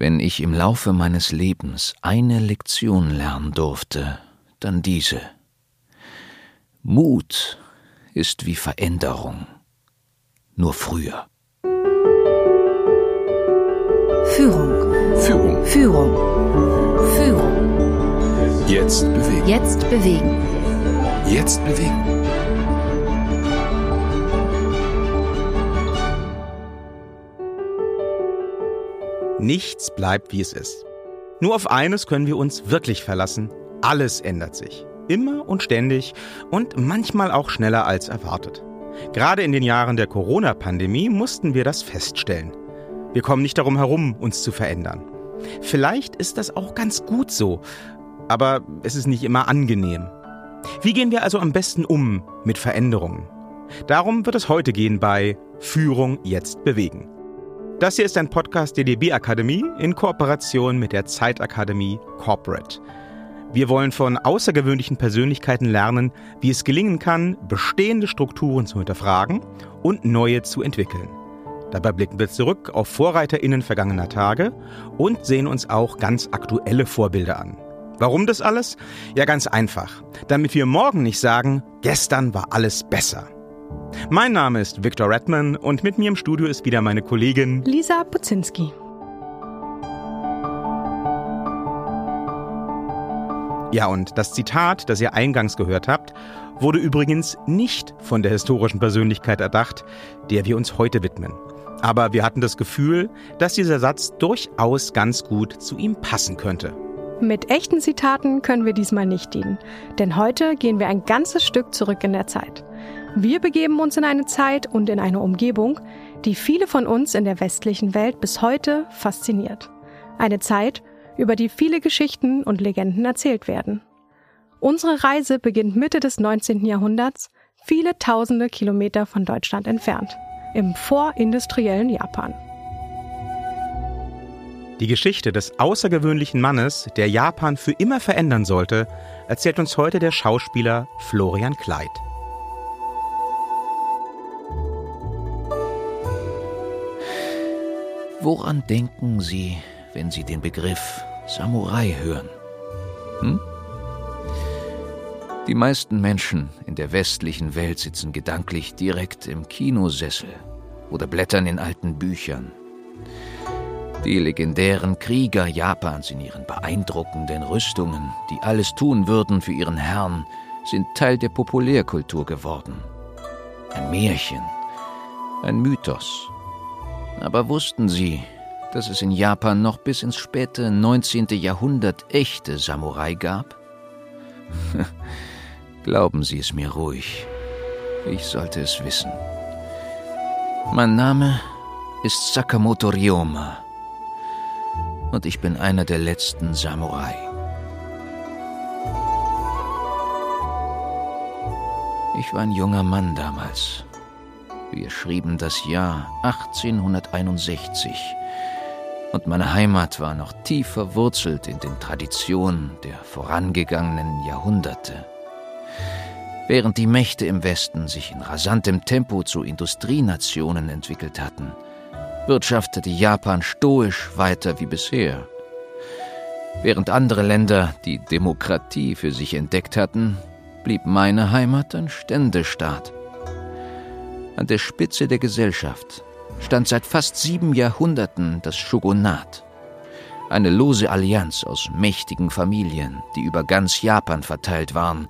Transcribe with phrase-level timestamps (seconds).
[0.00, 4.20] Wenn ich im Laufe meines Lebens eine Lektion lernen durfte,
[4.60, 5.20] dann diese.
[6.84, 7.58] Mut
[8.14, 9.48] ist wie Veränderung,
[10.54, 11.26] nur früher.
[14.36, 15.16] Führung.
[15.16, 15.64] Führung.
[15.66, 16.14] Führung.
[17.16, 18.68] Führung.
[18.68, 19.48] Jetzt bewegen.
[19.48, 20.36] Jetzt bewegen.
[21.26, 22.17] Jetzt bewegen.
[29.40, 30.84] Nichts bleibt, wie es ist.
[31.40, 33.50] Nur auf eines können wir uns wirklich verlassen.
[33.82, 34.84] Alles ändert sich.
[35.06, 36.12] Immer und ständig
[36.50, 38.64] und manchmal auch schneller als erwartet.
[39.12, 42.52] Gerade in den Jahren der Corona-Pandemie mussten wir das feststellen.
[43.12, 45.04] Wir kommen nicht darum herum, uns zu verändern.
[45.60, 47.60] Vielleicht ist das auch ganz gut so,
[48.26, 50.08] aber es ist nicht immer angenehm.
[50.82, 53.28] Wie gehen wir also am besten um mit Veränderungen?
[53.86, 57.08] Darum wird es heute gehen bei Führung jetzt bewegen.
[57.80, 62.80] Das hier ist ein Podcast der DB Akademie in Kooperation mit der Zeitakademie Corporate.
[63.52, 69.42] Wir wollen von außergewöhnlichen Persönlichkeiten lernen, wie es gelingen kann, bestehende Strukturen zu hinterfragen
[69.80, 71.08] und neue zu entwickeln.
[71.70, 74.52] Dabei blicken wir zurück auf VorreiterInnen vergangener Tage
[74.96, 77.58] und sehen uns auch ganz aktuelle Vorbilder an.
[78.00, 78.76] Warum das alles?
[79.16, 80.02] Ja, ganz einfach.
[80.26, 83.28] Damit wir morgen nicht sagen, gestern war alles besser.
[84.10, 88.04] Mein Name ist Viktor Redman und mit mir im Studio ist wieder meine Kollegin Lisa
[88.04, 88.72] Puzinski.
[93.70, 96.14] Ja, und das Zitat, das ihr eingangs gehört habt,
[96.58, 99.84] wurde übrigens nicht von der historischen Persönlichkeit erdacht,
[100.30, 101.32] der wir uns heute widmen.
[101.82, 106.74] Aber wir hatten das Gefühl, dass dieser Satz durchaus ganz gut zu ihm passen könnte.
[107.20, 109.58] Mit echten Zitaten können wir diesmal nicht dienen,
[109.98, 112.64] denn heute gehen wir ein ganzes Stück zurück in der Zeit.
[113.16, 115.80] Wir begeben uns in eine Zeit und in eine Umgebung,
[116.24, 119.70] die viele von uns in der westlichen Welt bis heute fasziniert.
[120.18, 120.82] Eine Zeit,
[121.16, 123.82] über die viele Geschichten und Legenden erzählt werden.
[124.60, 126.64] Unsere Reise beginnt Mitte des 19.
[126.64, 127.30] Jahrhunderts,
[127.64, 130.16] viele tausende Kilometer von Deutschland entfernt,
[130.54, 132.34] im vorindustriellen Japan.
[134.80, 138.86] Die Geschichte des außergewöhnlichen Mannes, der Japan für immer verändern sollte,
[139.26, 141.90] erzählt uns heute der Schauspieler Florian Kleid.
[148.20, 149.58] Woran denken Sie,
[149.94, 152.28] wenn Sie den Begriff Samurai hören?
[153.20, 153.40] Hm?
[155.46, 160.30] Die meisten Menschen in der westlichen Welt sitzen gedanklich direkt im Kinosessel
[160.90, 162.50] oder blättern in alten Büchern.
[164.04, 168.02] Die legendären Krieger Japans in ihren beeindruckenden Rüstungen,
[168.32, 170.26] die alles tun würden für ihren Herrn,
[170.64, 172.82] sind Teil der Populärkultur geworden.
[173.74, 174.42] Ein Märchen,
[175.44, 176.28] ein Mythos.
[177.20, 178.22] Aber wussten Sie,
[178.72, 181.26] dass es in Japan noch bis ins späte 19.
[181.30, 183.56] Jahrhundert echte Samurai gab?
[185.84, 187.26] Glauben Sie es mir ruhig.
[188.10, 189.10] Ich sollte es wissen.
[190.72, 191.40] Mein Name
[192.04, 193.58] ist Sakamoto Ryoma.
[195.10, 197.14] Und ich bin einer der letzten Samurai.
[202.18, 203.84] Ich war ein junger Mann damals.
[204.78, 207.90] Wir schrieben das Jahr 1861
[209.10, 215.04] und meine Heimat war noch tief verwurzelt in den Traditionen der vorangegangenen Jahrhunderte.
[216.46, 221.50] Während die Mächte im Westen sich in rasantem Tempo zu Industrienationen entwickelt hatten,
[222.28, 225.26] wirtschaftete Japan stoisch weiter wie bisher.
[226.62, 230.18] Während andere Länder die Demokratie für sich entdeckt hatten,
[230.62, 232.92] blieb meine Heimat ein Ständestaat.
[234.38, 236.04] An der Spitze der Gesellschaft
[236.38, 239.44] stand seit fast sieben Jahrhunderten das Shogunat.
[240.30, 245.08] Eine lose Allianz aus mächtigen Familien, die über ganz Japan verteilt waren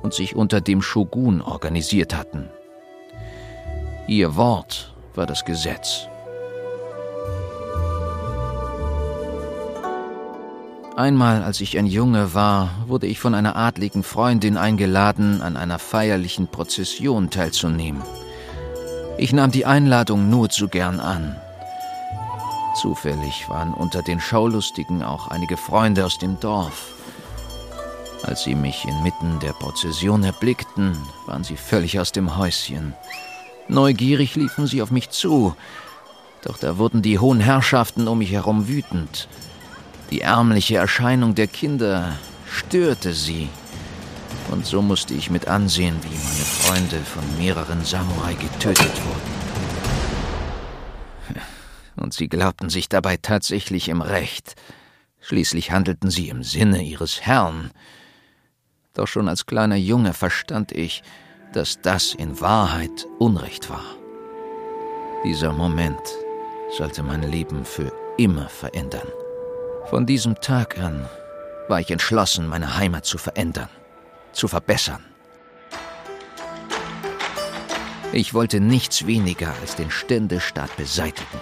[0.00, 2.50] und sich unter dem Shogun organisiert hatten.
[4.06, 6.06] Ihr Wort war das Gesetz.
[10.94, 15.80] Einmal, als ich ein Junge war, wurde ich von einer adligen Freundin eingeladen, an einer
[15.80, 18.04] feierlichen Prozession teilzunehmen.
[19.20, 21.36] Ich nahm die Einladung nur zu gern an.
[22.80, 26.94] Zufällig waren unter den Schaulustigen auch einige Freunde aus dem Dorf.
[28.22, 32.94] Als sie mich inmitten der Prozession erblickten, waren sie völlig aus dem Häuschen.
[33.66, 35.54] Neugierig liefen sie auf mich zu,
[36.44, 39.28] doch da wurden die hohen Herrschaften um mich herum wütend.
[40.10, 42.12] Die ärmliche Erscheinung der Kinder
[42.48, 43.48] störte sie.
[44.50, 49.38] Und so musste ich mit ansehen, wie meine Freunde von mehreren Samurai getötet wurden.
[51.96, 54.54] und sie glaubten sich dabei tatsächlich im Recht.
[55.20, 57.70] Schließlich handelten sie im Sinne ihres Herrn.
[58.94, 61.02] Doch schon als kleiner Junge verstand ich,
[61.52, 63.84] dass das in Wahrheit Unrecht war.
[65.24, 66.00] Dieser Moment
[66.76, 69.08] sollte mein Leben für immer verändern.
[69.86, 71.08] Von diesem Tag an
[71.68, 73.68] war ich entschlossen, meine Heimat zu verändern,
[74.38, 75.02] zu verbessern.
[78.12, 81.40] Ich wollte nichts weniger als den Ständestaat beseitigen.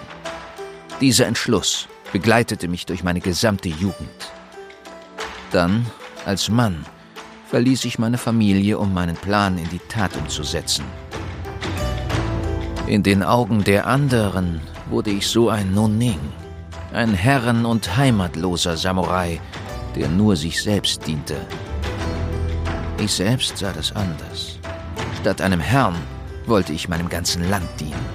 [0.99, 4.31] Dieser Entschluss begleitete mich durch meine gesamte Jugend.
[5.51, 5.85] Dann,
[6.25, 6.85] als Mann,
[7.49, 10.83] verließ ich meine Familie, um meinen Plan in die Tat umzusetzen.
[12.87, 16.19] In den Augen der anderen wurde ich so ein Noning,
[16.93, 19.39] ein herren- und heimatloser Samurai,
[19.95, 21.37] der nur sich selbst diente.
[22.99, 24.57] Ich selbst sah das anders.
[25.21, 25.95] Statt einem Herrn
[26.47, 28.05] wollte ich meinem ganzen Land dienen.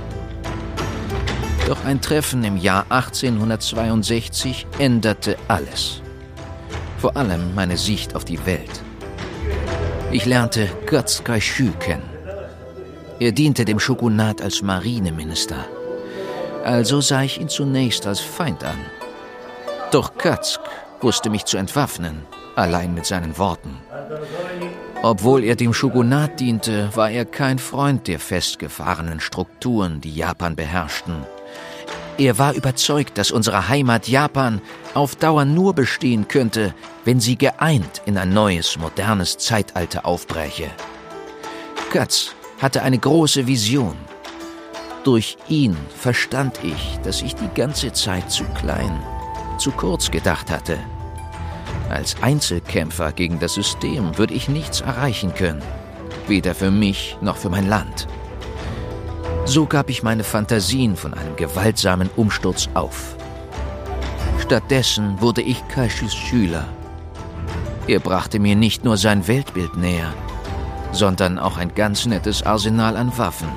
[1.69, 6.02] Doch ein Treffen im Jahr 1862 änderte alles.
[6.99, 8.82] Vor allem meine Sicht auf die Welt.
[10.11, 12.08] Ich lernte Götz Kaishu kennen.
[13.20, 15.64] Er diente dem Shogunat als Marineminister.
[16.64, 18.78] Also sah ich ihn zunächst als Feind an.
[19.93, 20.61] Doch Katzk
[21.00, 22.26] wusste mich zu entwaffnen,
[22.56, 23.78] allein mit seinen Worten.
[25.04, 31.26] Obwohl er dem Shogunat diente, war er kein Freund der festgefahrenen Strukturen, die Japan beherrschten.
[32.19, 34.60] Er war überzeugt, dass unsere Heimat Japan
[34.94, 36.72] auf Dauer nur bestehen könnte,
[37.04, 40.70] wenn sie geeint in ein neues, modernes Zeitalter aufbräche.
[41.90, 43.96] Götz hatte eine große Vision.
[45.02, 49.02] Durch ihn verstand ich, dass ich die ganze Zeit zu klein,
[49.58, 50.78] zu kurz gedacht hatte.
[51.90, 55.62] Als Einzelkämpfer gegen das System würde ich nichts erreichen können,
[56.26, 58.06] weder für mich noch für mein Land.
[59.44, 63.16] So gab ich meine Fantasien von einem gewaltsamen Umsturz auf.
[64.40, 66.69] Stattdessen wurde ich Kaishus Schüler.
[67.86, 70.14] Er brachte mir nicht nur sein Weltbild näher,
[70.92, 73.48] sondern auch ein ganz nettes Arsenal an Waffen.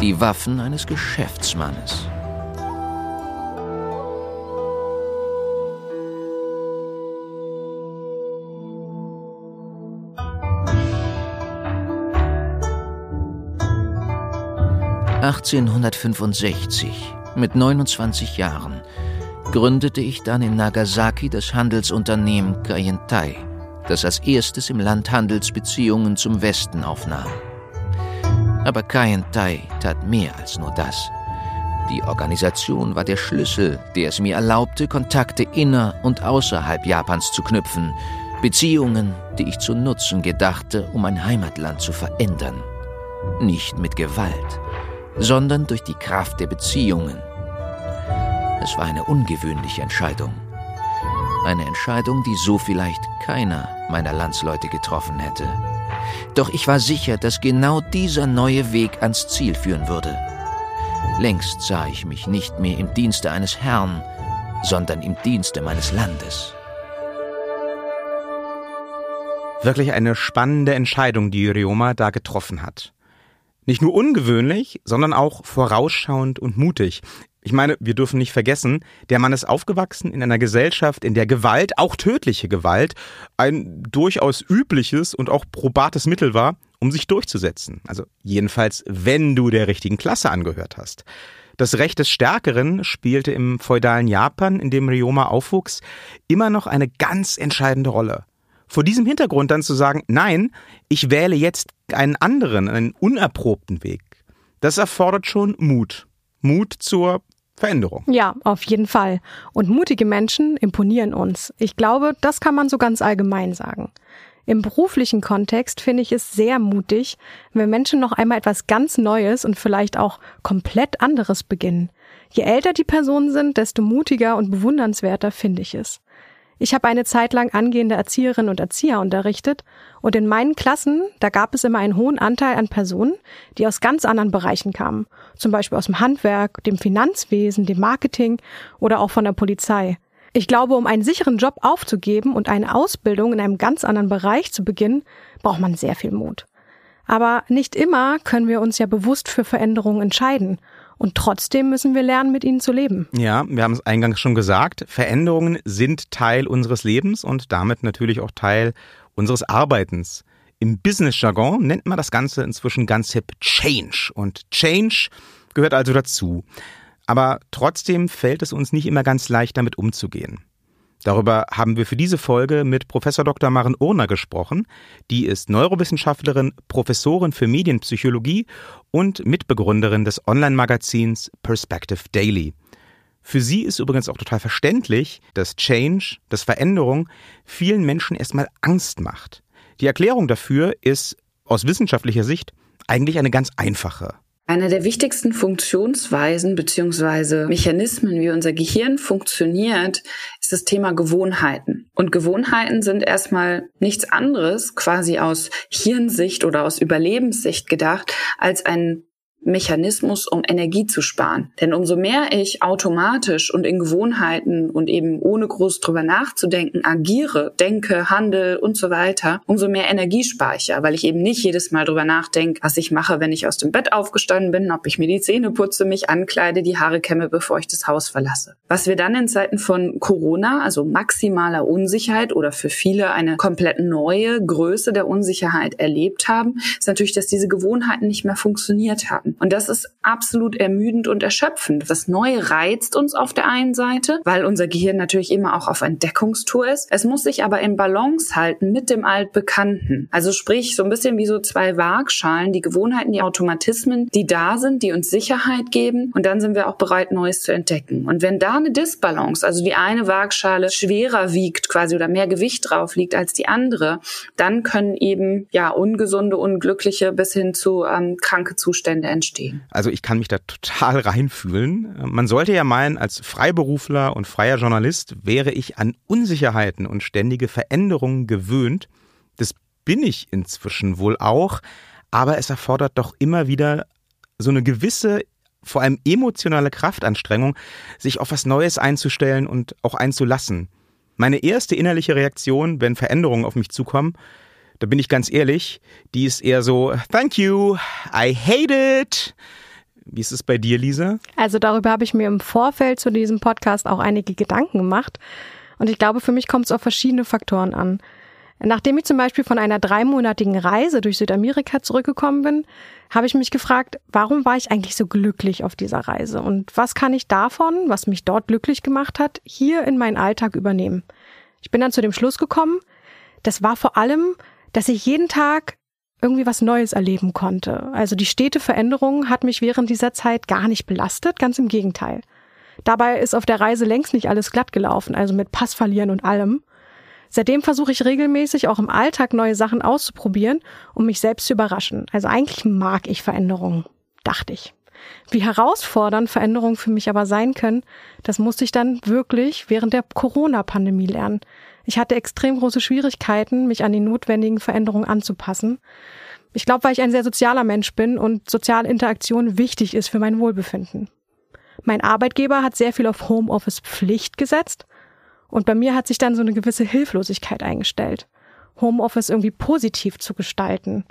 [0.00, 2.08] Die Waffen eines Geschäftsmannes.
[15.22, 16.90] 1865,
[17.36, 18.80] mit 29 Jahren,
[19.52, 23.36] gründete ich dann in Nagasaki das Handelsunternehmen Kayentai,
[23.86, 27.30] das als erstes im Land Handelsbeziehungen zum Westen aufnahm.
[28.64, 31.08] Aber Kayentai tat mehr als nur das.
[31.88, 37.42] Die Organisation war der Schlüssel, der es mir erlaubte, Kontakte inner und außerhalb Japans zu
[37.42, 37.94] knüpfen,
[38.42, 42.60] Beziehungen, die ich zu nutzen gedachte, um ein Heimatland zu verändern.
[43.40, 44.58] Nicht mit Gewalt,
[45.16, 47.18] sondern durch die Kraft der Beziehungen.
[48.62, 50.32] Es war eine ungewöhnliche Entscheidung.
[51.44, 55.48] Eine Entscheidung, die so vielleicht keiner meiner Landsleute getroffen hätte.
[56.34, 60.16] Doch ich war sicher, dass genau dieser neue Weg ans Ziel führen würde.
[61.18, 64.02] Längst sah ich mich nicht mehr im Dienste eines Herrn,
[64.62, 66.54] sondern im Dienste meines Landes.
[69.62, 72.92] Wirklich eine spannende Entscheidung, die Ryoma da getroffen hat.
[73.66, 77.02] Nicht nur ungewöhnlich, sondern auch vorausschauend und mutig.
[77.44, 81.26] Ich meine, wir dürfen nicht vergessen, der Mann ist aufgewachsen in einer Gesellschaft, in der
[81.26, 82.94] Gewalt, auch tödliche Gewalt,
[83.36, 87.80] ein durchaus übliches und auch probates Mittel war, um sich durchzusetzen.
[87.86, 91.04] Also jedenfalls, wenn du der richtigen Klasse angehört hast.
[91.56, 95.80] Das Recht des Stärkeren spielte im feudalen Japan, in dem Ryoma aufwuchs,
[96.26, 98.24] immer noch eine ganz entscheidende Rolle.
[98.72, 100.50] Vor diesem Hintergrund dann zu sagen, nein,
[100.88, 104.00] ich wähle jetzt einen anderen, einen unerprobten Weg,
[104.60, 106.06] das erfordert schon Mut.
[106.40, 107.20] Mut zur
[107.54, 108.02] Veränderung.
[108.06, 109.20] Ja, auf jeden Fall.
[109.52, 111.52] Und mutige Menschen imponieren uns.
[111.58, 113.92] Ich glaube, das kann man so ganz allgemein sagen.
[114.46, 117.18] Im beruflichen Kontext finde ich es sehr mutig,
[117.52, 121.90] wenn Menschen noch einmal etwas ganz Neues und vielleicht auch komplett anderes beginnen.
[122.30, 126.00] Je älter die Personen sind, desto mutiger und bewundernswerter finde ich es.
[126.58, 129.64] Ich habe eine Zeit lang angehende Erzieherinnen und Erzieher unterrichtet
[130.00, 133.14] und in meinen Klassen, da gab es immer einen hohen Anteil an Personen,
[133.58, 135.06] die aus ganz anderen Bereichen kamen,
[135.36, 138.40] zum Beispiel aus dem Handwerk, dem Finanzwesen, dem Marketing
[138.78, 139.98] oder auch von der Polizei.
[140.34, 144.52] Ich glaube, um einen sicheren Job aufzugeben und eine Ausbildung in einem ganz anderen Bereich
[144.52, 145.02] zu beginnen,
[145.42, 146.46] braucht man sehr viel Mut.
[147.06, 150.58] Aber nicht immer können wir uns ja bewusst für Veränderungen entscheiden
[151.02, 153.08] und trotzdem müssen wir lernen, mit ihnen zu leben.
[153.10, 154.84] Ja, wir haben es eingangs schon gesagt.
[154.86, 158.72] Veränderungen sind Teil unseres Lebens und damit natürlich auch Teil
[159.16, 160.22] unseres Arbeitens.
[160.60, 164.12] Im Business-Jargon nennt man das Ganze inzwischen ganz hip Change.
[164.14, 165.08] Und Change
[165.54, 166.44] gehört also dazu.
[167.06, 170.38] Aber trotzdem fällt es uns nicht immer ganz leicht, damit umzugehen.
[171.04, 173.50] Darüber haben wir für diese Folge mit Professor Dr.
[173.50, 174.66] Maren Urner gesprochen.
[175.10, 178.46] Die ist Neurowissenschaftlerin, Professorin für Medienpsychologie
[178.92, 182.54] und Mitbegründerin des Online-Magazins Perspective Daily.
[183.20, 187.08] Für sie ist übrigens auch total verständlich, dass Change, dass Veränderung
[187.44, 189.42] vielen Menschen erstmal Angst macht.
[189.80, 192.52] Die Erklärung dafür ist aus wissenschaftlicher Sicht
[192.86, 194.14] eigentlich eine ganz einfache.
[194.52, 200.02] Eine der wichtigsten Funktionsweisen beziehungsweise Mechanismen, wie unser Gehirn funktioniert,
[200.42, 201.90] ist das Thema Gewohnheiten.
[201.94, 209.04] Und Gewohnheiten sind erstmal nichts anderes, quasi aus Hirnsicht oder aus Überlebenssicht gedacht, als ein
[209.44, 211.52] Mechanismus, um Energie zu sparen.
[211.60, 217.54] Denn umso mehr ich automatisch und in Gewohnheiten und eben ohne groß drüber nachzudenken agiere,
[217.58, 221.84] denke, handel und so weiter, umso mehr Energie speicher, weil ich eben nicht jedes Mal
[221.84, 225.08] drüber nachdenke, was ich mache, wenn ich aus dem Bett aufgestanden bin, ob ich mir
[225.08, 228.56] die Zähne putze, mich ankleide, die Haare kämme, bevor ich das Haus verlasse.
[228.68, 233.78] Was wir dann in Zeiten von Corona, also maximaler Unsicherheit oder für viele eine komplett
[233.80, 239.31] neue Größe der Unsicherheit erlebt haben, ist natürlich, dass diese Gewohnheiten nicht mehr funktioniert haben.
[239.38, 241.88] Und das ist absolut ermüdend und erschöpfend.
[241.88, 245.82] Das Neue reizt uns auf der einen Seite, weil unser Gehirn natürlich immer auch auf
[245.82, 246.88] Entdeckungstour ist.
[246.90, 250.08] Es muss sich aber in Balance halten mit dem Altbekannten.
[250.10, 254.58] Also sprich, so ein bisschen wie so zwei Waagschalen, die Gewohnheiten, die Automatismen, die da
[254.58, 256.12] sind, die uns Sicherheit geben.
[256.14, 258.06] Und dann sind wir auch bereit, Neues zu entdecken.
[258.06, 262.68] Und wenn da eine Disbalance, also die eine Waagschale schwerer wiegt quasi oder mehr Gewicht
[262.68, 264.00] drauf liegt als die andere,
[264.36, 269.62] dann können eben ja ungesunde, unglückliche bis hin zu ähm, kranke Zustände entstehen entstehen.
[269.70, 271.96] Also ich kann mich da total reinfühlen.
[272.04, 277.48] Man sollte ja meinen, als Freiberufler und freier Journalist wäre ich an Unsicherheiten und ständige
[277.48, 278.88] Veränderungen gewöhnt.
[279.36, 281.60] Das bin ich inzwischen wohl auch,
[282.10, 283.86] aber es erfordert doch immer wieder
[284.38, 285.22] so eine gewisse
[285.64, 287.56] vor allem emotionale Kraftanstrengung,
[287.98, 290.68] sich auf was Neues einzustellen und auch einzulassen.
[291.16, 294.14] Meine erste innerliche Reaktion, wenn Veränderungen auf mich zukommen,
[294.82, 295.80] da bin ich ganz ehrlich,
[296.12, 297.76] die ist eher so, thank you,
[298.12, 299.32] I hate it.
[300.04, 301.20] Wie ist es bei dir, Lisa?
[301.36, 305.20] Also darüber habe ich mir im Vorfeld zu diesem Podcast auch einige Gedanken gemacht.
[305.78, 308.00] Und ich glaube, für mich kommt es auf verschiedene Faktoren an.
[308.58, 312.66] Nachdem ich zum Beispiel von einer dreimonatigen Reise durch Südamerika zurückgekommen bin,
[313.10, 316.42] habe ich mich gefragt, warum war ich eigentlich so glücklich auf dieser Reise?
[316.42, 320.56] Und was kann ich davon, was mich dort glücklich gemacht hat, hier in meinen Alltag
[320.56, 321.04] übernehmen?
[321.60, 322.80] Ich bin dann zu dem Schluss gekommen,
[323.44, 324.36] das war vor allem
[324.72, 325.76] dass ich jeden Tag
[326.20, 327.90] irgendwie was Neues erleben konnte.
[327.92, 332.20] Also die stete Veränderung hat mich während dieser Zeit gar nicht belastet, ganz im Gegenteil.
[332.84, 336.24] Dabei ist auf der Reise längst nicht alles glatt gelaufen, also mit Pass verlieren und
[336.24, 336.62] allem.
[337.28, 340.60] Seitdem versuche ich regelmäßig auch im Alltag neue Sachen auszuprobieren,
[340.94, 342.06] um mich selbst zu überraschen.
[342.12, 343.84] Also eigentlich mag ich Veränderungen,
[344.22, 344.74] dachte ich.
[345.30, 347.82] Wie herausfordernd Veränderungen für mich aber sein können,
[348.22, 351.40] das musste ich dann wirklich während der Corona-Pandemie lernen.
[351.84, 355.78] Ich hatte extrem große Schwierigkeiten, mich an die notwendigen Veränderungen anzupassen.
[356.52, 360.18] Ich glaube, weil ich ein sehr sozialer Mensch bin und soziale Interaktion wichtig ist für
[360.18, 361.08] mein Wohlbefinden.
[361.84, 364.86] Mein Arbeitgeber hat sehr viel auf Homeoffice Pflicht gesetzt
[365.48, 368.28] und bei mir hat sich dann so eine gewisse Hilflosigkeit eingestellt,
[368.80, 371.04] Homeoffice irgendwie positiv zu gestalten.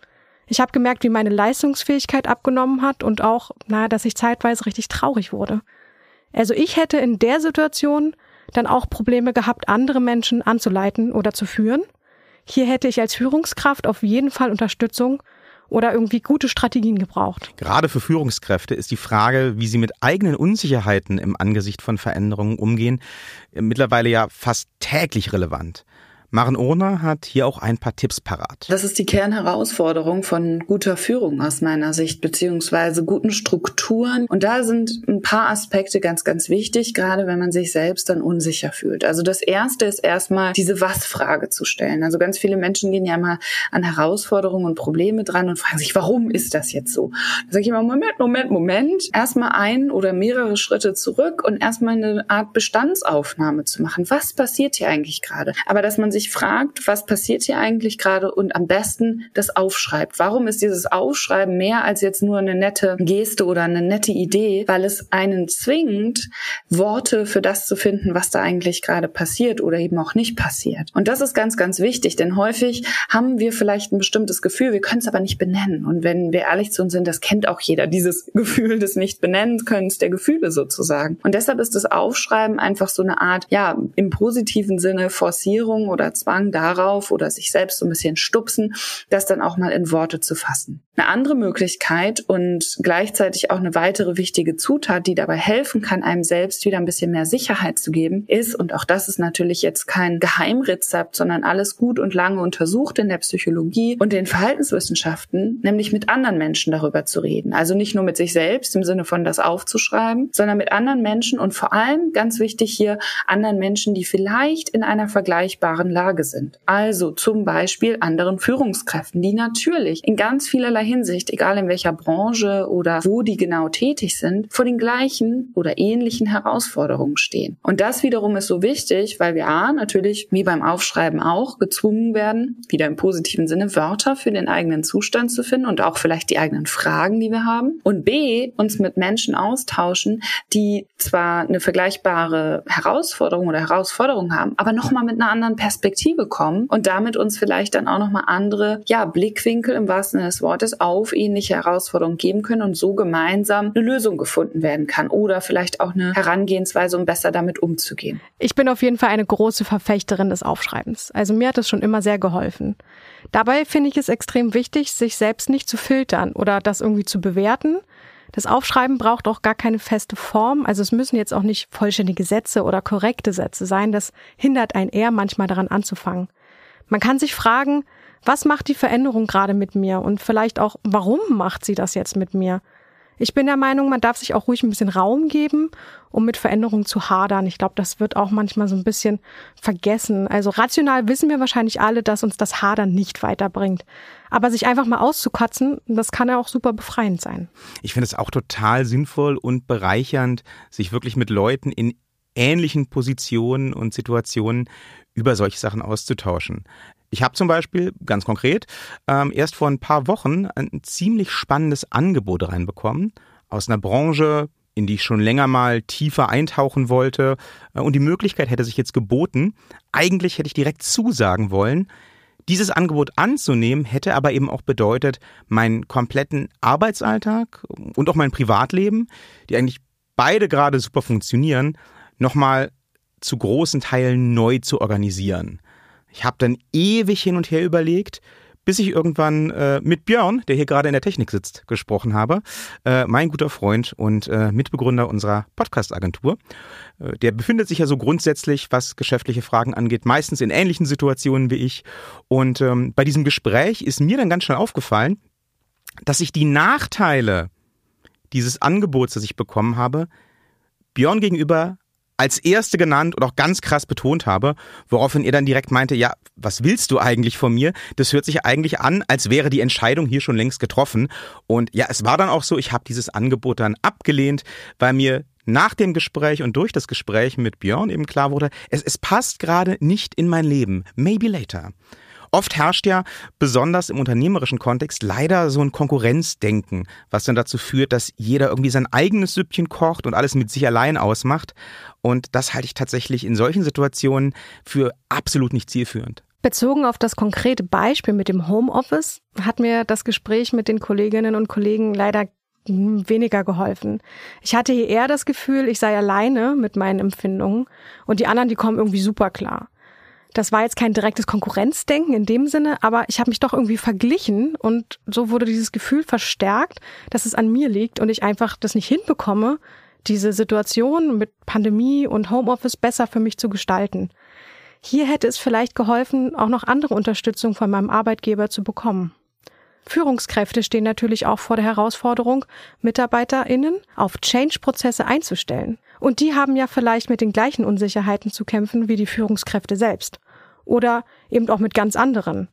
[0.47, 4.87] Ich habe gemerkt, wie meine Leistungsfähigkeit abgenommen hat und auch, naja, dass ich zeitweise richtig
[4.87, 5.61] traurig wurde.
[6.33, 8.15] Also ich hätte in der Situation
[8.51, 11.81] dann auch Probleme gehabt, andere Menschen anzuleiten oder zu führen.
[12.46, 15.22] Hier hätte ich als Führungskraft auf jeden Fall Unterstützung
[15.70, 17.53] oder irgendwie gute Strategien gebraucht.
[17.55, 22.60] Gerade für Führungskräfte ist die Frage, wie sie mit eigenen Unsicherheiten im Angesicht von Veränderungen
[22.60, 23.01] umgehen,
[23.53, 25.86] mittlerweile ja fast täglich relevant.
[26.33, 28.65] Maren Urner hat hier auch ein paar Tipps parat.
[28.69, 34.27] Das ist die Kernherausforderung von guter Führung aus meiner Sicht, beziehungsweise guten Strukturen.
[34.29, 38.21] Und da sind ein paar Aspekte ganz, ganz wichtig, gerade wenn man sich selbst dann
[38.21, 39.03] unsicher fühlt.
[39.03, 42.01] Also das erste ist erstmal diese Was-Frage zu stellen.
[42.01, 43.38] Also ganz viele Menschen gehen ja mal
[43.69, 47.11] an Herausforderungen und Probleme dran und fragen sich, warum ist das jetzt so?
[47.47, 49.09] Da sage ich immer, Moment, Moment, Moment.
[49.13, 54.09] Erstmal ein oder mehrere Schritte zurück und erstmal eine Art Bestandsaufnahme zu machen.
[54.09, 55.51] Was passiert hier eigentlich gerade?
[55.65, 59.55] Aber dass man sich sich fragt, was passiert hier eigentlich gerade und am besten das
[59.55, 60.19] aufschreibt.
[60.19, 64.65] Warum ist dieses Aufschreiben mehr als jetzt nur eine nette Geste oder eine nette Idee?
[64.67, 66.29] Weil es einen zwingt,
[66.69, 70.91] Worte für das zu finden, was da eigentlich gerade passiert oder eben auch nicht passiert.
[70.93, 74.81] Und das ist ganz, ganz wichtig, denn häufig haben wir vielleicht ein bestimmtes Gefühl, wir
[74.81, 75.85] können es aber nicht benennen.
[75.85, 79.97] Und wenn wir ehrlich zu uns sind, das kennt auch jeder, dieses Gefühl des Nicht-Benennen-Könnens
[79.97, 81.17] der Gefühle sozusagen.
[81.23, 86.11] Und deshalb ist das Aufschreiben einfach so eine Art, ja, im positiven Sinne Forcierung oder
[86.12, 88.74] oder Zwang darauf oder sich selbst so ein bisschen stupsen,
[89.10, 90.84] das dann auch mal in Worte zu fassen.
[90.98, 96.24] Eine andere Möglichkeit und gleichzeitig auch eine weitere wichtige Zutat, die dabei helfen kann, einem
[96.24, 99.88] selbst wieder ein bisschen mehr Sicherheit zu geben, ist, und auch das ist natürlich jetzt
[99.88, 105.94] kein Geheimrezept, sondern alles gut und lange untersucht in der Psychologie und den Verhaltenswissenschaften, nämlich
[105.94, 107.53] mit anderen Menschen darüber zu reden.
[107.53, 111.39] Also nicht nur mit sich selbst im Sinne von das aufzuschreiben, sondern mit anderen Menschen
[111.39, 116.60] und vor allem, ganz wichtig hier, anderen Menschen, die vielleicht in einer vergleichbaren Lage sind.
[116.65, 122.67] Also zum Beispiel anderen Führungskräften, die natürlich in ganz vielerlei Hinsicht, egal in welcher Branche
[122.70, 127.58] oder wo die genau tätig sind, vor den gleichen oder ähnlichen Herausforderungen stehen.
[127.62, 132.15] Und das wiederum ist so wichtig, weil wir A, natürlich wie beim Aufschreiben auch gezwungen
[132.15, 136.31] werden, wieder im positiven Sinne Wörter für den eigenen Zustand zu finden und auch vielleicht
[136.31, 137.79] die eigenen Fragen, die wir haben.
[137.84, 144.74] Und B, uns mit Menschen austauschen, die zwar eine vergleichbare Herausforderung oder Herausforderung haben, aber
[144.74, 145.90] nochmal mit einer anderen Perspektive
[146.27, 150.41] kommen und damit uns vielleicht dann auch nochmal andere, ja, Blickwinkel im wahrsten Sinne des
[150.41, 155.41] Wortes auf ähnliche Herausforderungen geben können und so gemeinsam eine Lösung gefunden werden kann oder
[155.41, 158.21] vielleicht auch eine Herangehensweise, um besser damit umzugehen.
[158.39, 161.12] Ich bin auf jeden Fall eine große Verfechterin des Aufschreibens.
[161.12, 162.75] Also mir hat es schon immer sehr geholfen.
[163.31, 167.21] Dabei finde ich es extrem wichtig, sich selbst nicht zu filtern oder das irgendwie zu
[167.21, 167.79] bewerten.
[168.31, 170.65] Das Aufschreiben braucht auch gar keine feste Form.
[170.65, 173.91] Also es müssen jetzt auch nicht vollständige Sätze oder korrekte Sätze sein.
[173.91, 176.29] Das hindert einen eher manchmal daran anzufangen.
[176.88, 177.83] Man kann sich fragen,
[178.23, 182.15] was macht die Veränderung gerade mit mir und vielleicht auch, warum macht sie das jetzt
[182.15, 182.61] mit mir?
[183.21, 185.69] Ich bin der Meinung, man darf sich auch ruhig ein bisschen Raum geben,
[186.09, 187.45] um mit Veränderungen zu hadern.
[187.45, 189.19] Ich glaube, das wird auch manchmal so ein bisschen
[189.61, 190.27] vergessen.
[190.27, 193.85] Also rational wissen wir wahrscheinlich alle, dass uns das Hadern nicht weiterbringt.
[194.31, 197.47] Aber sich einfach mal auszukotzen, das kann ja auch super befreiend sein.
[197.83, 201.93] Ich finde es auch total sinnvoll und bereichernd, sich wirklich mit Leuten in
[202.33, 204.69] ähnlichen Positionen und Situationen
[205.13, 206.63] über solche Sachen auszutauschen.
[207.10, 208.65] Ich habe zum Beispiel, ganz konkret,
[209.08, 213.13] ähm, erst vor ein paar Wochen ein ziemlich spannendes Angebot reinbekommen
[213.50, 217.36] aus einer Branche, in die ich schon länger mal tiefer eintauchen wollte.
[217.74, 219.56] Äh, und die Möglichkeit hätte sich jetzt geboten.
[219.91, 221.88] Eigentlich hätte ich direkt zusagen wollen.
[222.50, 227.63] Dieses Angebot anzunehmen hätte aber eben auch bedeutet, meinen kompletten Arbeitsalltag
[227.95, 229.08] und auch mein Privatleben,
[229.50, 229.78] die eigentlich
[230.15, 231.78] beide gerade super funktionieren,
[232.17, 232.71] nochmal
[233.21, 235.62] zu großen Teilen neu zu organisieren.
[236.12, 238.21] Ich habe dann ewig hin und her überlegt,
[238.65, 242.41] bis ich irgendwann äh, mit Björn, der hier gerade in der Technik sitzt, gesprochen habe.
[242.86, 246.38] Äh, mein guter Freund und äh, Mitbegründer unserer Podcast-Agentur.
[246.99, 251.49] Äh, der befindet sich ja so grundsätzlich, was geschäftliche Fragen angeht, meistens in ähnlichen Situationen
[251.49, 251.84] wie ich.
[252.27, 255.19] Und ähm, bei diesem Gespräch ist mir dann ganz schnell aufgefallen,
[256.05, 257.49] dass ich die Nachteile
[258.31, 260.07] dieses Angebots, das ich bekommen habe,
[260.93, 261.77] Björn gegenüber
[262.21, 264.53] als erste genannt und auch ganz krass betont habe,
[264.88, 267.73] woraufhin er dann direkt meinte, ja, was willst du eigentlich von mir?
[267.95, 271.07] Das hört sich eigentlich an, als wäre die Entscheidung hier schon längst getroffen.
[271.47, 274.43] Und ja, es war dann auch so, ich habe dieses Angebot dann abgelehnt,
[274.77, 278.84] weil mir nach dem Gespräch und durch das Gespräch mit Björn eben klar wurde, es,
[278.84, 280.84] es passt gerade nicht in mein Leben.
[280.95, 281.71] Maybe later.
[282.34, 283.04] Oft herrscht ja
[283.39, 288.70] besonders im unternehmerischen Kontext leider so ein Konkurrenzdenken, was dann dazu führt, dass jeder irgendwie
[288.70, 291.54] sein eigenes Süppchen kocht und alles mit sich allein ausmacht.
[292.02, 294.34] Und das halte ich tatsächlich in solchen Situationen
[294.65, 296.24] für absolut nicht zielführend.
[296.41, 301.36] Bezogen auf das konkrete Beispiel mit dem Homeoffice hat mir das Gespräch mit den Kolleginnen
[301.36, 302.30] und Kollegen leider
[302.65, 304.02] weniger geholfen.
[304.41, 307.65] Ich hatte hier eher das Gefühl, ich sei alleine mit meinen Empfindungen
[308.06, 309.67] und die anderen, die kommen irgendwie super klar.
[310.34, 313.78] Das war jetzt kein direktes Konkurrenzdenken in dem Sinne, aber ich habe mich doch irgendwie
[313.78, 318.56] verglichen und so wurde dieses Gefühl verstärkt, dass es an mir liegt und ich einfach
[318.56, 319.60] das nicht hinbekomme,
[320.08, 324.10] diese Situation mit Pandemie und Homeoffice besser für mich zu gestalten.
[324.82, 329.13] Hier hätte es vielleicht geholfen, auch noch andere Unterstützung von meinem Arbeitgeber zu bekommen.
[329.86, 332.46] Führungskräfte stehen natürlich auch vor der Herausforderung,
[332.82, 335.80] MitarbeiterInnen auf Change-Prozesse einzustellen.
[336.00, 340.20] Und die haben ja vielleicht mit den gleichen Unsicherheiten zu kämpfen wie die Führungskräfte selbst.
[340.65, 342.50] Oder eben auch mit ganz anderen.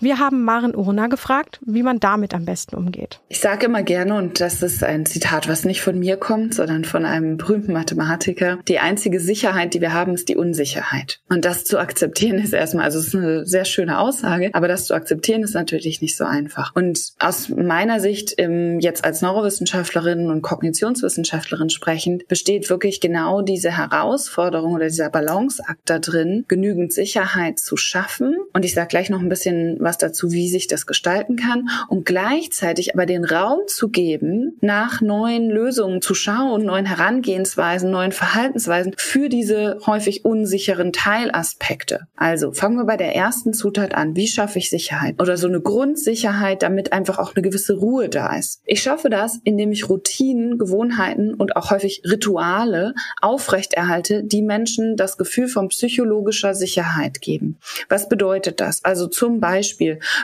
[0.00, 3.18] Wir haben Maren Urna gefragt, wie man damit am besten umgeht.
[3.28, 6.84] Ich sage immer gerne, und das ist ein Zitat, was nicht von mir kommt, sondern
[6.84, 11.18] von einem berühmten Mathematiker, die einzige Sicherheit, die wir haben, ist die Unsicherheit.
[11.28, 14.84] Und das zu akzeptieren ist erstmal, also es ist eine sehr schöne Aussage, aber das
[14.84, 16.76] zu akzeptieren ist natürlich nicht so einfach.
[16.76, 24.74] Und aus meiner Sicht, jetzt als Neurowissenschaftlerin und Kognitionswissenschaftlerin sprechend, besteht wirklich genau diese Herausforderung
[24.74, 28.36] oder dieser Balanceakt da drin, genügend Sicherheit zu schaffen.
[28.52, 32.04] Und ich sage gleich noch ein bisschen was dazu, wie sich das gestalten kann und
[32.04, 38.92] gleichzeitig aber den Raum zu geben, nach neuen Lösungen zu schauen, neuen Herangehensweisen, neuen Verhaltensweisen
[38.98, 42.00] für diese häufig unsicheren Teilaspekte.
[42.16, 44.14] Also fangen wir bei der ersten Zutat an.
[44.14, 45.22] Wie schaffe ich Sicherheit?
[45.22, 48.60] Oder so eine Grundsicherheit, damit einfach auch eine gewisse Ruhe da ist.
[48.66, 55.16] Ich schaffe das, indem ich Routinen, Gewohnheiten und auch häufig Rituale aufrechterhalte, die Menschen das
[55.16, 57.56] Gefühl von psychologischer Sicherheit geben.
[57.88, 58.84] Was bedeutet das?
[58.84, 59.77] Also zum Beispiel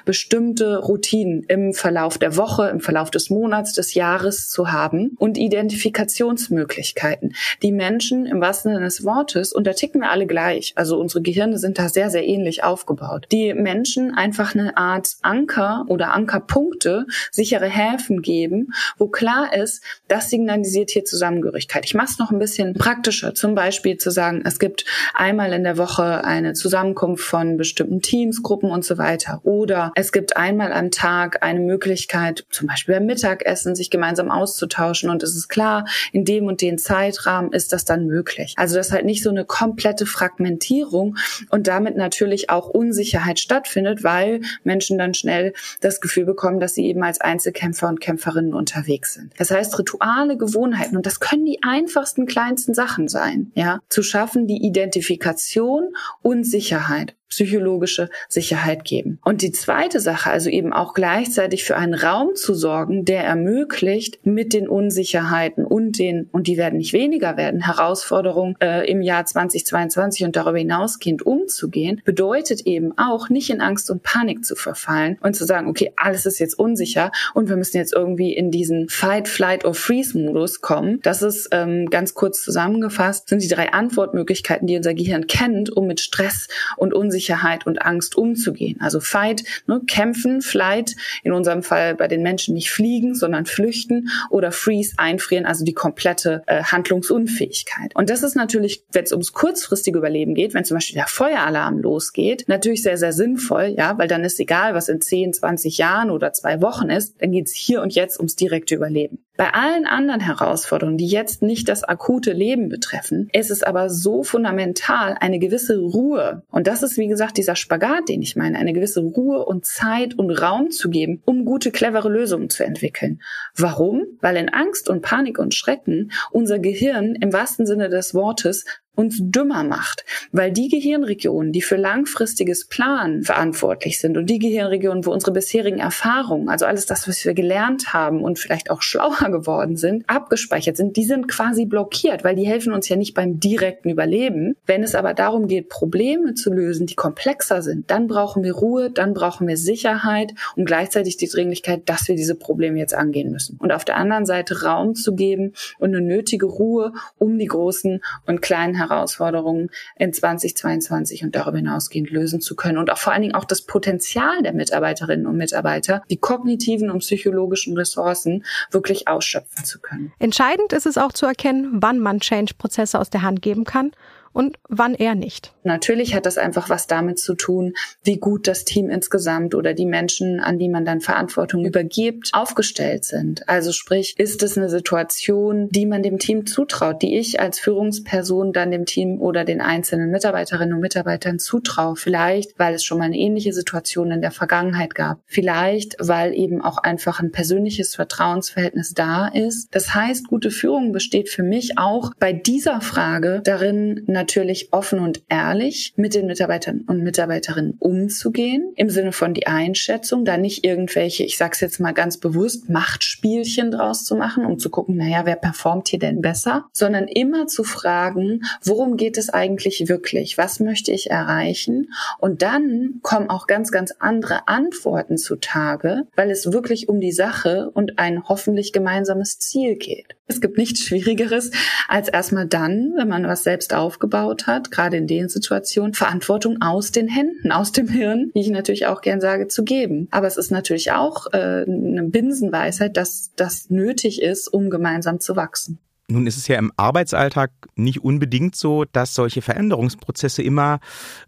[0.05, 5.39] bestimmte Routinen im Verlauf der Woche, im Verlauf des Monats, des Jahres zu haben und
[5.39, 7.35] Identifikationsmöglichkeiten.
[7.63, 11.23] Die Menschen im wahrsten Sinne des Wortes, und da ticken wir alle gleich, also unsere
[11.23, 13.27] Gehirne sind da sehr, sehr ähnlich aufgebaut.
[13.33, 20.31] Die Menschen einfach eine Art Anker oder Ankerpunkte, sichere Häfen geben, wo klar ist, das
[20.31, 21.85] signalisiert hier Zusammengehörigkeit.
[21.85, 25.65] Ich mache es noch ein bisschen praktischer, zum Beispiel zu sagen, es gibt einmal in
[25.65, 29.41] der Woche eine Zusammenkunft von bestimmten Teams, Gruppen und so weiter.
[29.45, 35.11] Oder es gibt einmal am Tag eine Möglichkeit, zum Beispiel beim Mittagessen, sich gemeinsam auszutauschen.
[35.11, 38.55] Und es ist klar, in dem und dem Zeitrahmen ist das dann möglich.
[38.57, 41.17] Also das ist halt nicht so eine komplette Fragmentierung
[41.51, 46.87] und damit natürlich auch Unsicherheit stattfindet, weil Menschen dann schnell das Gefühl bekommen, dass sie
[46.87, 49.33] eben als Einzelkämpfer und Kämpferinnen unterwegs sind.
[49.37, 54.47] Das heißt, Rituale, Gewohnheiten, und das können die einfachsten, kleinsten Sachen sein, ja, zu schaffen,
[54.47, 59.19] die Identifikation und Sicherheit psychologische Sicherheit geben.
[59.25, 64.25] Und die zweite Sache, also eben auch gleichzeitig für einen Raum zu sorgen, der ermöglicht,
[64.25, 69.25] mit den Unsicherheiten und den, und die werden nicht weniger werden, Herausforderungen äh, im Jahr
[69.25, 75.19] 2022 und darüber hinausgehend umzugehen, bedeutet eben auch, nicht in Angst und Panik zu verfallen
[75.21, 78.89] und zu sagen, okay, alles ist jetzt unsicher und wir müssen jetzt irgendwie in diesen
[78.89, 81.01] Fight, Flight or Freeze-Modus kommen.
[81.03, 85.87] Das ist ähm, ganz kurz zusammengefasst, sind die drei Antwortmöglichkeiten, die unser Gehirn kennt, um
[85.89, 88.79] mit Stress und Unsicherheit Unsicherheit und Angst umzugehen.
[88.81, 94.11] Also Fight, ne, kämpfen, Flight, in unserem Fall bei den Menschen nicht fliegen, sondern flüchten
[94.31, 97.97] oder Freeze, einfrieren, also die komplette äh, Handlungsunfähigkeit.
[97.97, 101.79] Und das ist natürlich, wenn es ums kurzfristige Überleben geht, wenn zum Beispiel der Feueralarm
[101.79, 106.11] losgeht, natürlich sehr, sehr sinnvoll, ja, weil dann ist egal, was in 10, 20 Jahren
[106.11, 109.25] oder zwei Wochen ist, dann geht es hier und jetzt ums direkte Überleben.
[109.37, 114.23] Bei allen anderen Herausforderungen, die jetzt nicht das akute Leben betreffen, ist es aber so
[114.23, 116.45] fundamental, eine gewisse Ruhe.
[116.53, 120.17] Und das ist, wie gesagt, dieser Spagat, den ich meine, eine gewisse Ruhe und Zeit
[120.17, 123.21] und Raum zu geben, um gute, clevere Lösungen zu entwickeln.
[123.57, 124.05] Warum?
[124.21, 128.65] Weil in Angst und Panik und Schrecken unser Gehirn im wahrsten Sinne des Wortes
[128.95, 135.05] uns dümmer macht, weil die Gehirnregionen, die für langfristiges Planen verantwortlich sind und die Gehirnregionen,
[135.05, 139.31] wo unsere bisherigen Erfahrungen, also alles das, was wir gelernt haben und vielleicht auch schlauer
[139.31, 143.41] geworden sind, abgespeichert sind, die sind quasi blockiert, weil die helfen uns ja nicht beim
[143.41, 144.57] direkten Überleben.
[144.67, 148.91] Wenn es aber darum geht, Probleme zu lösen, die komplexer sind, dann brauchen wir Ruhe,
[148.91, 153.59] dann brauchen wir Sicherheit und gleichzeitig die Dringlichkeit, dass wir diese Probleme jetzt angehen müssen.
[153.59, 158.01] Und auf der anderen Seite Raum zu geben und eine nötige Ruhe, um die großen
[158.27, 163.23] und kleinen Herausforderungen in 2022 und darüber hinausgehend lösen zu können und auch vor allen
[163.23, 169.65] Dingen auch das Potenzial der Mitarbeiterinnen und Mitarbeiter, die kognitiven und psychologischen Ressourcen wirklich ausschöpfen
[169.65, 170.13] zu können.
[170.19, 173.93] Entscheidend ist es auch zu erkennen, wann man Change-Prozesse aus der Hand geben kann
[174.35, 175.55] und wann eher nicht.
[175.63, 179.87] Natürlich hat das einfach was damit zu tun, wie gut das Team insgesamt oder die
[179.87, 183.49] Menschen, an die man dann Verantwortung übergibt, aufgestellt sind.
[183.49, 188.53] Also sprich, ist es eine Situation, die man dem Team zutraut, die ich als Führungsperson
[188.53, 191.97] dann dem Team oder den einzelnen Mitarbeiterinnen und Mitarbeitern zutraue.
[191.97, 195.21] Vielleicht, weil es schon mal eine ähnliche Situation in der Vergangenheit gab.
[195.27, 199.69] Vielleicht, weil eben auch einfach ein persönliches Vertrauensverhältnis da ist.
[199.75, 205.23] Das heißt, gute Führung besteht für mich auch bei dieser Frage darin, natürlich offen und
[205.29, 211.25] ehrlich mit den Mitarbeitern und Mitarbeiterinnen umzugehen, im Sinne von die Einschätzung, da nicht irgendwelche,
[211.25, 215.37] ich sag's jetzt mal ganz bewusst, Machtspielchen draus zu machen, um zu gucken, naja, wer
[215.37, 220.39] performt hier denn besser, sondern immer zu fragen, worum geht es eigentlich wirklich?
[220.39, 221.93] Was möchte ich erreichen?
[222.19, 227.71] Und dann kommen auch ganz, ganz andere Antworten zutage, weil es wirklich um die Sache
[227.75, 230.17] und ein hoffentlich gemeinsames Ziel geht.
[230.27, 231.51] Es gibt nichts Schwierigeres,
[231.89, 236.93] als erstmal dann, wenn man was selbst aufgebaut hat, gerade in den Situationen, Verantwortung aus
[236.93, 240.09] den Händen, aus dem Hirn, wie ich natürlich auch gern sage, zu geben.
[240.11, 245.37] Aber es ist natürlich auch äh, eine Binsenweisheit, dass das nötig ist, um gemeinsam zu
[245.37, 245.79] wachsen.
[246.07, 250.81] Nun ist es ja im Arbeitsalltag nicht unbedingt so, dass solche Veränderungsprozesse immer,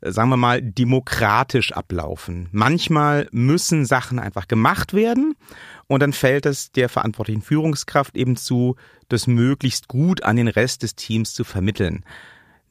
[0.02, 2.48] äh, sagen wir mal, demokratisch ablaufen.
[2.52, 5.34] Manchmal müssen Sachen einfach gemacht werden
[5.86, 8.76] und dann fällt es der verantwortlichen Führungskraft eben zu,
[9.08, 12.04] das möglichst gut an den Rest des Teams zu vermitteln.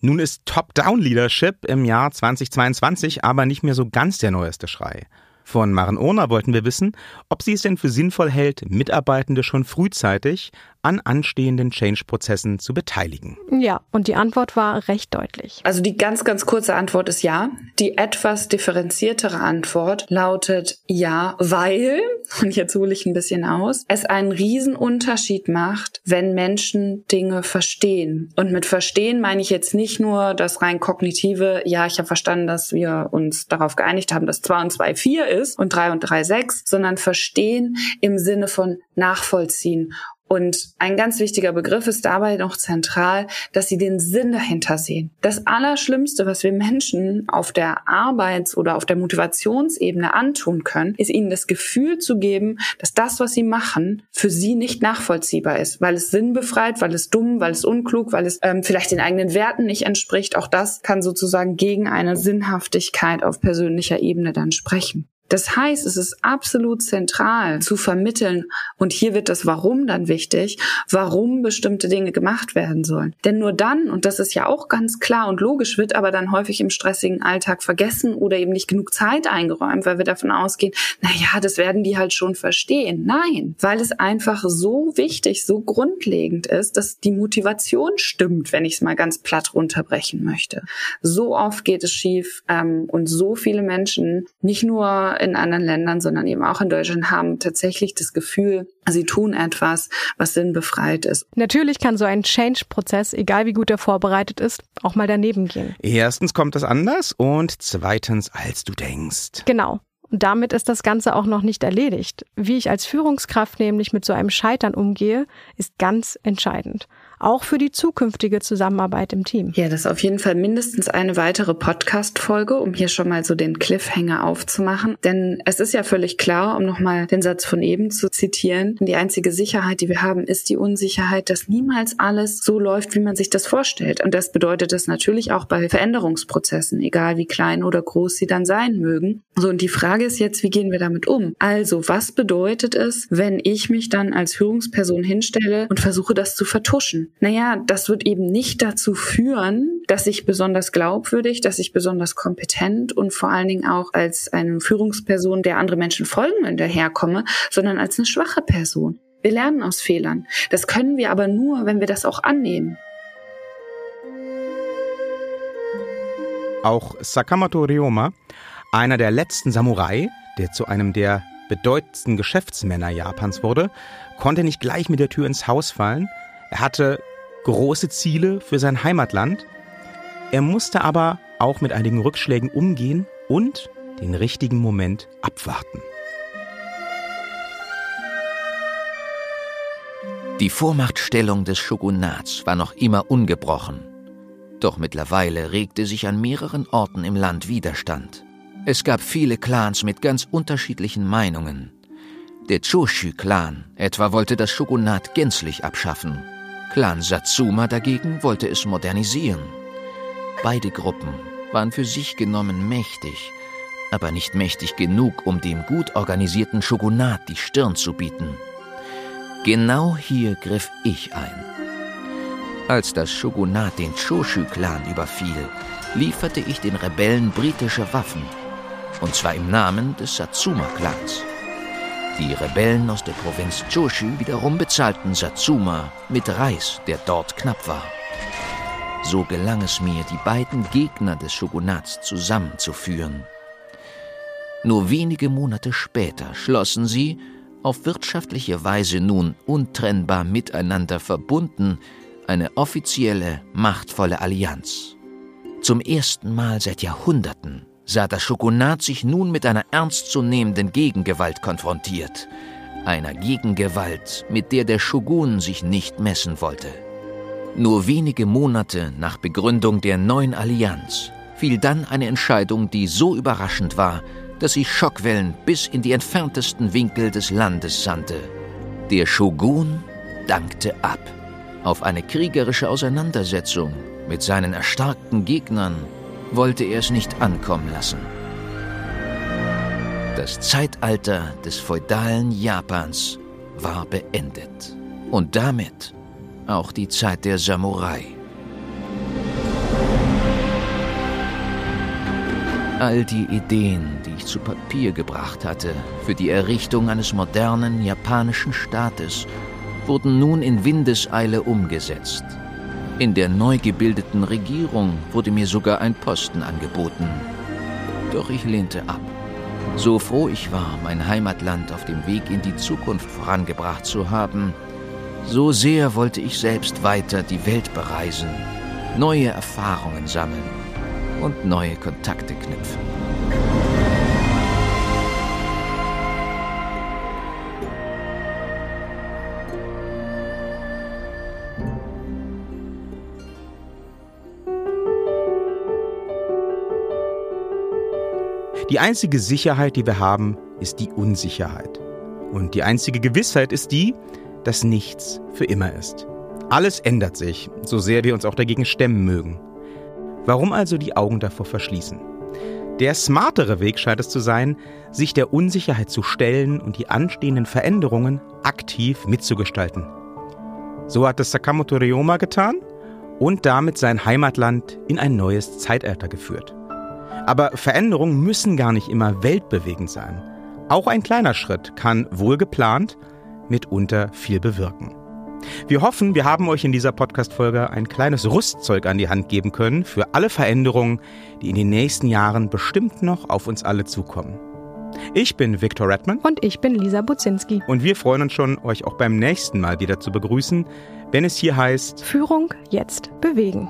[0.06, 5.08] Nun ist Top-Down-Leadership im Jahr 2022 aber nicht mehr so ganz der neueste Schrei.
[5.44, 6.91] Von Maren Urner wollten wir wissen,
[7.28, 10.52] ob sie es denn für sinnvoll hält, Mitarbeitende schon frühzeitig
[10.86, 13.38] an anstehenden Change-Prozessen zu beteiligen.
[13.52, 15.60] Ja, und die Antwort war recht deutlich.
[15.63, 17.50] Also die ganz, ganz kurze Antwort ist ja.
[17.80, 22.02] Die etwas differenziertere Antwort lautet ja, weil,
[22.41, 28.32] und jetzt hole ich ein bisschen aus, es einen Riesenunterschied macht, wenn Menschen Dinge verstehen.
[28.36, 32.45] Und mit verstehen meine ich jetzt nicht nur das rein kognitive, ja, ich habe verstanden,
[32.45, 36.02] dass wir uns darauf geeinigt haben, dass 2 und 2 4 ist und 3 und
[36.02, 39.93] 3 6, sondern verstehen im Sinne von nachvollziehen
[40.28, 45.12] und ein ganz wichtiger Begriff ist dabei noch zentral, dass sie den Sinn dahinter sehen.
[45.22, 51.12] Das Allerschlimmste, was wir Menschen auf der Arbeits- oder auf der Motivationsebene antun können, ist
[51.12, 55.80] ihnen das Gefühl zu geben, dass das, was sie machen, für sie nicht nachvollziehbar ist,
[55.80, 59.34] weil es sinnbefreit, weil es dumm, weil es unklug, weil es ähm, vielleicht den eigenen
[59.36, 60.36] Werten nicht entspricht.
[60.36, 65.08] Auch das kann sozusagen gegen eine Sinnhaftigkeit auf persönlicher Ebene dann sprechen.
[65.30, 68.46] Das heißt, es ist absolut zentral zu vermitteln,
[68.78, 70.58] und hier wird das Warum dann wichtig,
[70.90, 73.16] warum bestimmte Dinge gemacht werden sollen.
[73.24, 76.32] Denn nur dann, und das ist ja auch ganz klar und logisch, wird aber dann
[76.32, 80.74] häufig im stressigen Alltag vergessen oder eben nicht genug Zeit eingeräumt, weil wir davon ausgehen,
[81.02, 83.06] na ja, das werden die halt schon verstehen.
[83.06, 88.76] Nein, weil es einfach so wichtig, so grundlegend ist, dass die Motivation stimmt, wenn ich
[88.76, 90.64] es mal ganz platt runterbrechen möchte.
[91.02, 96.01] So oft geht es schief ähm, und so viele Menschen, nicht nur in anderen Ländern,
[96.01, 101.25] sondern eben auch in Deutschland haben tatsächlich das Gefühl, sie tun etwas, was sinnbefreit ist.
[101.36, 105.75] Natürlich kann so ein Change-Prozess, egal wie gut er vorbereitet ist, auch mal daneben gehen.
[105.80, 109.43] Erstens kommt das anders und zweitens, als du denkst.
[109.45, 109.80] Genau.
[110.12, 112.25] Und damit ist das Ganze auch noch nicht erledigt.
[112.36, 115.25] Wie ich als Führungskraft nämlich mit so einem Scheitern umgehe,
[115.58, 116.88] ist ganz entscheidend
[117.19, 119.51] auch für die zukünftige Zusammenarbeit im Team.
[119.56, 123.36] Ja, das ist auf jeden Fall mindestens eine weitere Podcast-Folge, um hier schon mal so
[123.36, 124.95] den Cliffhanger aufzumachen.
[125.04, 128.95] Denn es ist ja völlig klar, um nochmal den Satz von eben zu zitieren, die
[128.95, 133.15] einzige Sicherheit, die wir haben, ist die Unsicherheit, dass niemals alles so läuft, wie man
[133.15, 134.04] sich das vorstellt.
[134.04, 138.45] Und das bedeutet es natürlich auch bei Veränderungsprozessen, egal wie klein oder groß sie dann
[138.45, 139.23] sein mögen.
[139.38, 141.36] So, und die Frage ist jetzt, wie gehen wir damit um?
[141.39, 146.45] Also, was bedeutet es, wenn ich mich dann als Führungsperson hinstelle und versuche, das zu
[146.45, 147.05] vertuschen?
[147.20, 152.94] Naja, das wird eben nicht dazu führen, dass ich besonders glaubwürdig, dass ich besonders kompetent
[152.94, 157.98] und vor allen Dingen auch als eine Führungsperson, der andere Menschen folgen, hinterherkomme, sondern als
[157.98, 159.00] eine schwache Person.
[159.22, 160.28] Wir lernen aus Fehlern.
[160.52, 162.78] Das können wir aber nur, wenn wir das auch annehmen.
[166.63, 168.12] Auch Sakamoto Ryoma,
[168.72, 173.70] einer der letzten Samurai, der zu einem der bedeutendsten Geschäftsmänner Japans wurde,
[174.20, 176.08] konnte nicht gleich mit der Tür ins Haus fallen,
[176.56, 177.04] er hatte
[177.44, 179.46] große Ziele für sein Heimatland.
[180.32, 185.82] Er musste aber auch mit einigen Rückschlägen umgehen und den richtigen Moment abwarten.
[190.39, 193.82] Die Vormachtstellung des Shogunats war noch immer ungebrochen.
[194.62, 198.24] Doch mittlerweile regte sich an mehreren Orten im Land Widerstand.
[198.65, 201.74] Es gab viele Clans mit ganz unterschiedlichen Meinungen.
[202.48, 206.24] Der Choshu-Clan etwa wollte das Shogunat gänzlich abschaffen
[206.76, 209.40] Clan Satsuma dagegen wollte es modernisieren.
[210.44, 211.08] Beide Gruppen
[211.54, 213.32] waren für sich genommen mächtig,
[213.92, 218.36] aber nicht mächtig genug, um dem gut organisierten Shogunat die Stirn zu bieten.
[219.46, 221.46] Genau hier griff ich ein.
[222.68, 225.48] Als das Shogunat den Choshu-Clan überfiel,
[225.94, 228.24] lieferte ich den Rebellen britische Waffen,
[229.00, 231.24] und zwar im Namen des Satsuma-Clans.
[232.17, 237.84] Die Rebellen aus der Provinz Choshu wiederum bezahlten Satsuma mit Reis, der dort knapp war.
[239.04, 243.25] So gelang es mir, die beiden Gegner des Shogunats zusammenzuführen.
[244.63, 247.19] Nur wenige Monate später schlossen sie,
[247.63, 251.80] auf wirtschaftliche Weise nun untrennbar miteinander verbunden,
[252.28, 254.95] eine offizielle, machtvolle Allianz.
[255.62, 262.28] Zum ersten Mal seit Jahrhunderten sah das Shogunat sich nun mit einer ernstzunehmenden Gegengewalt konfrontiert.
[262.86, 266.67] Einer Gegengewalt, mit der der Shogun sich nicht messen wollte.
[267.56, 273.78] Nur wenige Monate nach Begründung der neuen Allianz fiel dann eine Entscheidung, die so überraschend
[273.78, 274.04] war,
[274.39, 278.19] dass sie Schockwellen bis in die entferntesten Winkel des Landes sandte.
[278.91, 279.84] Der Shogun
[280.28, 281.00] dankte ab.
[281.63, 283.74] Auf eine kriegerische Auseinandersetzung
[284.08, 285.76] mit seinen erstarkten Gegnern
[286.36, 287.98] wollte er es nicht ankommen lassen.
[290.15, 293.19] Das Zeitalter des feudalen Japans
[293.58, 294.76] war beendet.
[295.12, 295.93] Und damit
[296.48, 298.06] auch die Zeit der Samurai.
[302.80, 305.74] All die Ideen, die ich zu Papier gebracht hatte
[306.06, 309.26] für die Errichtung eines modernen japanischen Staates,
[309.86, 312.24] wurden nun in Windeseile umgesetzt.
[312.98, 317.10] In der neu gebildeten Regierung wurde mir sogar ein Posten angeboten.
[318.14, 319.02] Doch ich lehnte ab.
[319.76, 324.54] So froh ich war, mein Heimatland auf dem Weg in die Zukunft vorangebracht zu haben,
[325.26, 328.30] so sehr wollte ich selbst weiter die Welt bereisen,
[328.98, 330.44] neue Erfahrungen sammeln
[331.22, 333.05] und neue Kontakte knüpfen.
[348.76, 351.80] Die einzige Sicherheit, die wir haben, ist die Unsicherheit.
[352.34, 353.96] Und die einzige Gewissheit ist die,
[354.44, 356.06] dass nichts für immer ist.
[356.50, 359.40] Alles ändert sich, so sehr wir uns auch dagegen stemmen mögen.
[360.26, 362.02] Warum also die Augen davor verschließen?
[362.82, 364.58] Der smartere Weg scheint es zu sein,
[364.92, 369.86] sich der Unsicherheit zu stellen und die anstehenden Veränderungen aktiv mitzugestalten.
[370.88, 372.56] So hat es Sakamoto Ryoma getan
[373.20, 376.54] und damit sein Heimatland in ein neues Zeitalter geführt.
[377.26, 380.22] Aber Veränderungen müssen gar nicht immer weltbewegend sein.
[380.70, 382.98] Auch ein kleiner Schritt kann wohl geplant
[383.50, 384.96] mitunter viel bewirken.
[385.68, 389.52] Wir hoffen, wir haben euch in dieser Podcast-Folge ein kleines Rüstzeug an die Hand geben
[389.52, 391.00] können für alle Veränderungen,
[391.42, 394.40] die in den nächsten Jahren bestimmt noch auf uns alle zukommen.
[395.14, 396.20] Ich bin Viktor Redman.
[396.20, 397.62] Und ich bin Lisa Buzinski.
[397.68, 400.66] Und wir freuen uns schon, euch auch beim nächsten Mal wieder zu begrüßen,
[401.12, 403.70] wenn es hier heißt Führung jetzt bewegen.